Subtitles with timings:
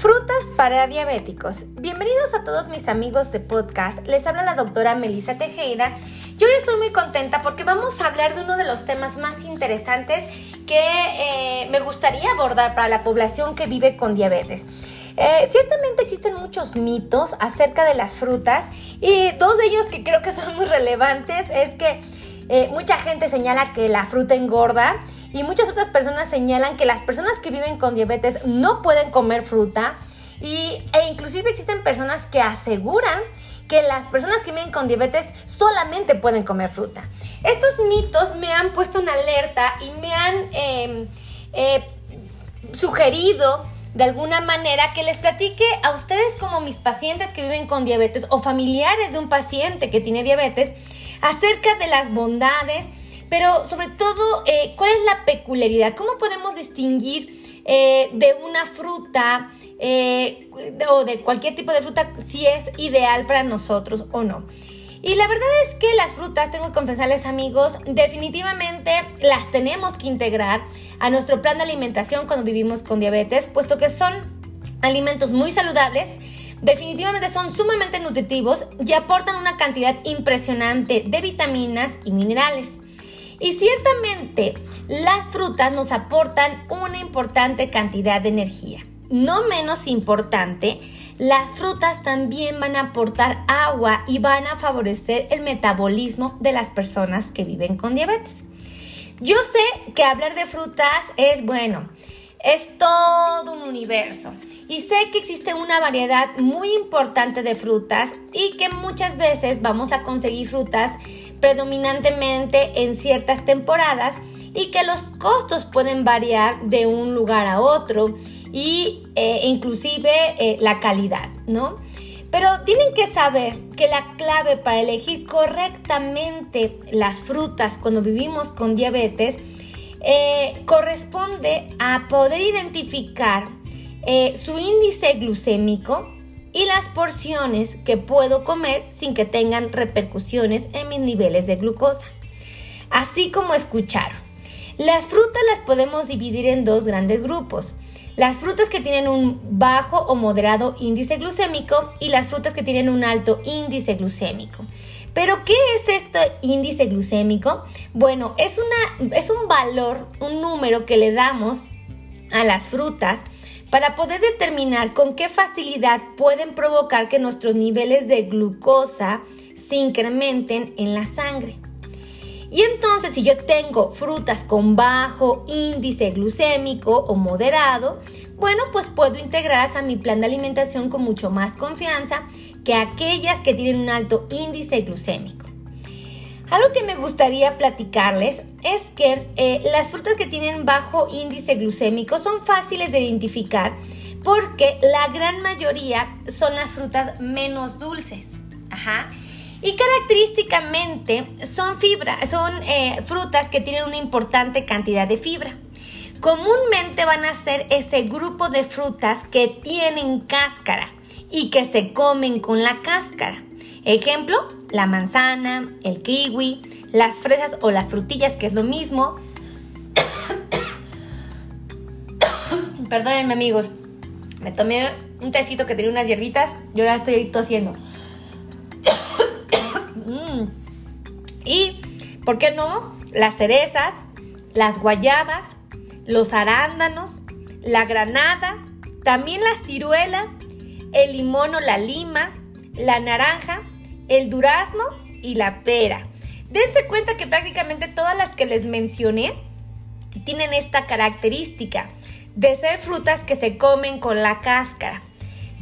[0.00, 1.64] Frutas para diabéticos.
[1.74, 3.98] Bienvenidos a todos mis amigos de podcast.
[4.06, 5.92] Les habla la doctora Melissa Tejeda.
[6.38, 9.44] Yo hoy estoy muy contenta porque vamos a hablar de uno de los temas más
[9.44, 10.24] interesantes
[10.66, 14.64] que eh, me gustaría abordar para la población que vive con diabetes.
[15.18, 18.64] Eh, ciertamente existen muchos mitos acerca de las frutas
[19.02, 22.00] y dos de ellos que creo que son muy relevantes es que
[22.52, 27.00] eh, mucha gente señala que la fruta engorda y muchas otras personas señalan que las
[27.00, 29.98] personas que viven con diabetes no pueden comer fruta
[30.40, 33.20] y, e inclusive existen personas que aseguran
[33.68, 37.08] que las personas que viven con diabetes solamente pueden comer fruta.
[37.44, 41.08] Estos mitos me han puesto en alerta y me han em,
[41.52, 41.84] eh,
[42.72, 47.84] sugerido de alguna manera que les platique a ustedes como mis pacientes que viven con
[47.84, 50.72] diabetes o familiares de un paciente que tiene diabetes
[51.20, 52.86] acerca de las bondades,
[53.28, 59.52] pero sobre todo eh, cuál es la peculiaridad, cómo podemos distinguir eh, de una fruta
[59.78, 60.50] eh,
[60.90, 64.44] o de cualquier tipo de fruta si es ideal para nosotros o no.
[65.02, 70.08] Y la verdad es que las frutas, tengo que confesarles amigos, definitivamente las tenemos que
[70.08, 70.60] integrar
[70.98, 74.12] a nuestro plan de alimentación cuando vivimos con diabetes, puesto que son
[74.82, 76.10] alimentos muy saludables
[76.62, 82.76] Definitivamente son sumamente nutritivos y aportan una cantidad impresionante de vitaminas y minerales.
[83.38, 84.54] Y ciertamente
[84.88, 88.84] las frutas nos aportan una importante cantidad de energía.
[89.08, 90.78] No menos importante,
[91.18, 96.68] las frutas también van a aportar agua y van a favorecer el metabolismo de las
[96.68, 98.44] personas que viven con diabetes.
[99.20, 101.88] Yo sé que hablar de frutas es bueno,
[102.44, 104.32] es todo un universo.
[104.68, 109.92] Y sé que existe una variedad muy importante de frutas y que muchas veces vamos
[109.92, 110.92] a conseguir frutas
[111.40, 114.14] predominantemente en ciertas temporadas
[114.54, 118.18] y que los costos pueden variar de un lugar a otro
[118.52, 121.76] y eh, inclusive eh, la calidad, ¿no?
[122.30, 128.76] Pero tienen que saber que la clave para elegir correctamente las frutas cuando vivimos con
[128.76, 129.36] diabetes
[130.02, 133.48] eh, corresponde a poder identificar
[134.06, 136.08] eh, su índice glucémico
[136.52, 142.06] y las porciones que puedo comer sin que tengan repercusiones en mis niveles de glucosa.
[142.90, 144.10] Así como escuchar.
[144.78, 147.74] Las frutas las podemos dividir en dos grandes grupos.
[148.16, 152.88] Las frutas que tienen un bajo o moderado índice glucémico y las frutas que tienen
[152.88, 154.64] un alto índice glucémico.
[155.14, 157.64] Pero, ¿qué es este índice glucémico?
[157.92, 161.62] Bueno, es, una, es un valor, un número que le damos
[162.32, 163.22] a las frutas
[163.70, 169.22] para poder determinar con qué facilidad pueden provocar que nuestros niveles de glucosa
[169.56, 171.56] se incrementen en la sangre.
[172.52, 178.00] Y entonces si yo tengo frutas con bajo índice glucémico o moderado,
[178.36, 182.24] bueno, pues puedo integrarlas a mi plan de alimentación con mucho más confianza
[182.64, 185.46] que aquellas que tienen un alto índice glucémico.
[186.50, 192.18] Algo que me gustaría platicarles es que eh, las frutas que tienen bajo índice glucémico
[192.18, 193.76] son fáciles de identificar
[194.24, 198.38] porque la gran mayoría son las frutas menos dulces.
[198.70, 199.10] Ajá.
[199.62, 205.56] Y característicamente son fibra, son eh, frutas que tienen una importante cantidad de fibra.
[206.20, 210.90] Comúnmente van a ser ese grupo de frutas que tienen cáscara
[211.30, 213.42] y que se comen con la cáscara.
[213.84, 214.36] Ejemplo,
[214.70, 219.16] la manzana, el kiwi, las fresas o las frutillas, que es lo mismo.
[222.88, 223.70] Perdónenme amigos,
[224.42, 224.90] me tomé
[225.20, 227.74] un tecito que tenía unas hierbitas y ahora estoy tosiendo.
[230.06, 230.48] Mm.
[231.44, 231.80] Y,
[232.24, 232.96] ¿por qué no?
[233.12, 233.94] Las cerezas,
[234.54, 235.54] las guayabas,
[236.06, 237.20] los arándanos,
[237.62, 238.56] la granada,
[239.04, 240.26] también la ciruela,
[240.92, 242.32] el limón o la lima,
[242.74, 243.62] la naranja,
[244.08, 244.84] el durazno
[245.22, 246.06] y la pera.
[246.50, 249.34] Dense cuenta que prácticamente todas las que les mencioné
[250.24, 251.88] tienen esta característica
[252.34, 255.02] de ser frutas que se comen con la cáscara.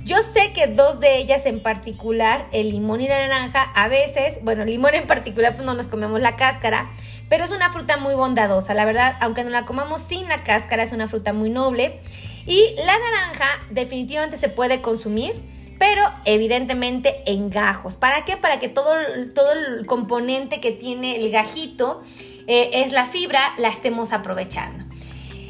[0.04, 4.38] Yo sé que dos de ellas en particular, el limón y la naranja, a veces,
[4.42, 6.90] bueno, el limón en particular pues no nos comemos la cáscara,
[7.28, 10.82] pero es una fruta muy bondadosa, la verdad, aunque no la comamos sin la cáscara,
[10.82, 12.00] es una fruta muy noble.
[12.46, 15.42] Y la naranja definitivamente se puede consumir,
[15.78, 17.96] pero evidentemente en gajos.
[17.96, 18.36] ¿Para qué?
[18.36, 18.94] Para que todo,
[19.34, 22.02] todo el componente que tiene el gajito
[22.46, 24.87] eh, es la fibra, la estemos aprovechando.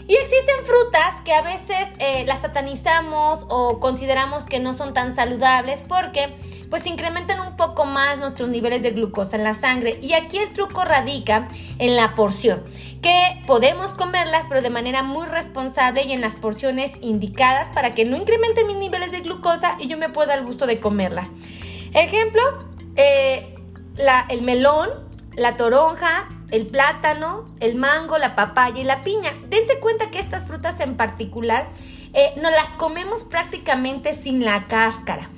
[0.08, 5.14] Y existen frutas que a veces eh, las satanizamos o consideramos que no son tan
[5.14, 6.34] saludables porque
[6.70, 9.98] pues incrementan un poco más nuestros niveles de glucosa en la sangre.
[10.00, 12.64] Y aquí el truco radica en la porción,
[13.02, 18.06] que podemos comerlas pero de manera muy responsable y en las porciones indicadas para que
[18.06, 21.28] no incrementen mis niveles de glucosa y yo me pueda el gusto de comerla.
[21.92, 22.42] Ejemplo,
[22.96, 23.54] eh,
[24.30, 24.88] el melón,
[25.36, 29.32] la toronja, el plátano, el mango, la papaya y la piña.
[29.48, 31.68] Dense cuenta que estas frutas en particular
[32.14, 35.30] eh, nos las comemos prácticamente sin la cáscara.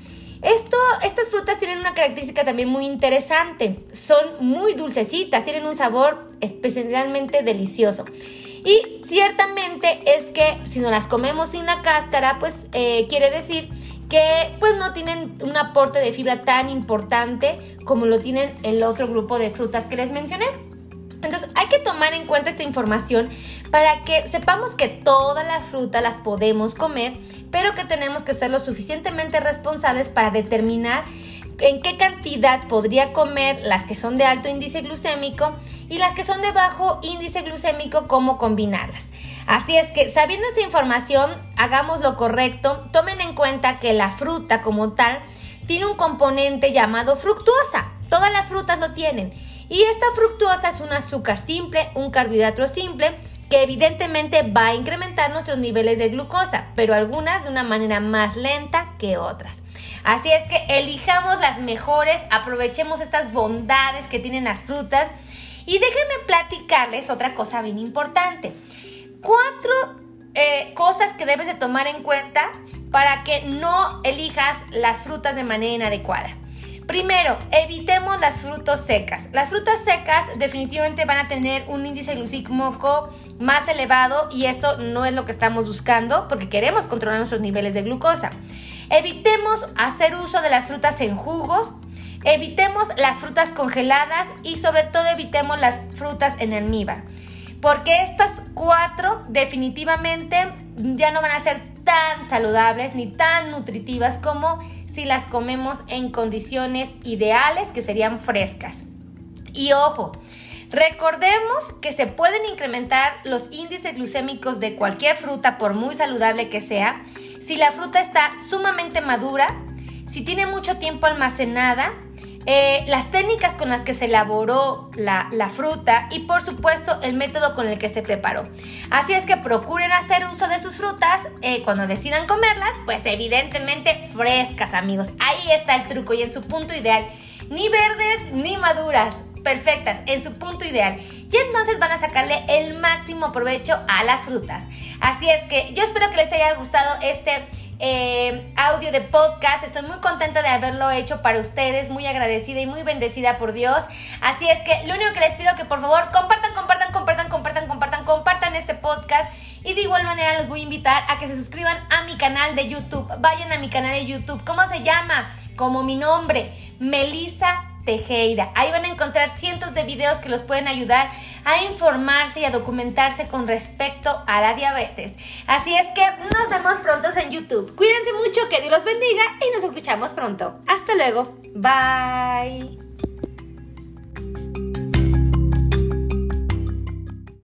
[0.43, 3.85] Esto, estas frutas tienen una característica también muy interesante.
[3.93, 8.05] Son muy dulcecitas, tienen un sabor especialmente delicioso.
[8.65, 13.69] Y ciertamente es que si no las comemos sin la cáscara, pues eh, quiere decir
[14.09, 19.09] que pues no tienen un aporte de fibra tan importante como lo tienen el otro
[19.09, 20.47] grupo de frutas que les mencioné.
[21.23, 23.29] Entonces hay que tomar en cuenta esta información
[23.71, 27.13] para que sepamos que todas las frutas las podemos comer,
[27.51, 31.05] pero que tenemos que ser lo suficientemente responsables para determinar
[31.59, 35.53] en qué cantidad podría comer las que son de alto índice glucémico
[35.89, 39.11] y las que son de bajo índice glucémico, cómo combinarlas.
[39.47, 44.63] Así es que sabiendo esta información, hagamos lo correcto, tomen en cuenta que la fruta
[44.63, 45.21] como tal
[45.67, 47.93] tiene un componente llamado fructuosa.
[48.09, 49.33] Todas las frutas lo tienen
[49.71, 53.17] y esta fructuosa es un azúcar simple, un carbohidrato simple,
[53.49, 58.37] que evidentemente va a incrementar nuestros niveles de glucosa, pero algunas de una manera más
[58.37, 59.63] lenta que otras.
[60.03, 65.09] Así es que elijamos las mejores, aprovechemos estas bondades que tienen las frutas
[65.67, 68.53] y déjenme platicarles otra cosa bien importante.
[69.21, 69.73] Cuatro
[70.35, 72.51] eh, cosas que debes de tomar en cuenta
[72.91, 76.31] para que no elijas las frutas de manera inadecuada.
[76.91, 79.29] Primero, evitemos las frutas secas.
[79.31, 85.05] Las frutas secas definitivamente van a tener un índice glucémico más elevado y esto no
[85.07, 88.33] es lo que estamos buscando porque queremos controlar nuestros niveles de glucosa.
[88.91, 91.71] Evitemos hacer uso de las frutas en jugos,
[92.25, 97.05] evitemos las frutas congeladas y sobre todo evitemos las frutas en almíbar.
[97.61, 104.59] Porque estas cuatro definitivamente ya no van a ser tan saludables ni tan nutritivas como
[104.87, 108.85] si las comemos en condiciones ideales que serían frescas.
[109.53, 110.13] Y ojo,
[110.71, 116.61] recordemos que se pueden incrementar los índices glucémicos de cualquier fruta por muy saludable que
[116.61, 117.03] sea
[117.41, 119.61] si la fruta está sumamente madura,
[120.07, 121.93] si tiene mucho tiempo almacenada
[122.47, 127.55] eh, las técnicas con las que se elaboró la, fruta y por supuesto el método
[127.55, 128.45] con el que se preparó.
[128.91, 134.09] Así es que procuren hacer uso de sus frutas eh, cuando decidan comerlas, pues evidentemente
[134.15, 135.11] frescas amigos.
[135.19, 137.07] Ahí está el truco y en su punto ideal.
[137.51, 140.99] Ni verdes ni maduras, perfectas, en su punto ideal.
[140.99, 144.65] Y entonces van a sacarle el máximo provecho a las frutas.
[145.01, 147.47] Así es que yo espero que les haya gustado este
[147.81, 149.65] eh, audio de podcast.
[149.65, 153.83] Estoy muy contenta de haberlo hecho para ustedes, muy agradecida y muy bendecida por Dios.
[154.21, 157.67] Así es que lo único que les pido que por favor compartan, compartan, compartan, compartan,
[157.67, 159.33] compartan, compartan este podcast.
[159.65, 162.55] Y de igual manera los voy a invitar a que se suscriban a mi canal
[162.55, 163.11] de YouTube.
[163.19, 164.45] Vayan a mi canal de YouTube.
[164.45, 165.35] ¿Cómo se llama?
[165.57, 168.53] Como mi nombre, Melissa Tejeda.
[168.55, 171.11] Ahí van a encontrar cientos de videos que los pueden ayudar
[171.45, 175.17] a informarse y a documentarse con respecto a la diabetes.
[175.47, 176.03] Así es que
[176.35, 177.75] nos vemos pronto en YouTube.
[177.75, 180.59] Cuídense mucho, que Dios los bendiga y nos escuchamos pronto.
[180.67, 181.35] Hasta luego.
[181.55, 182.80] Bye.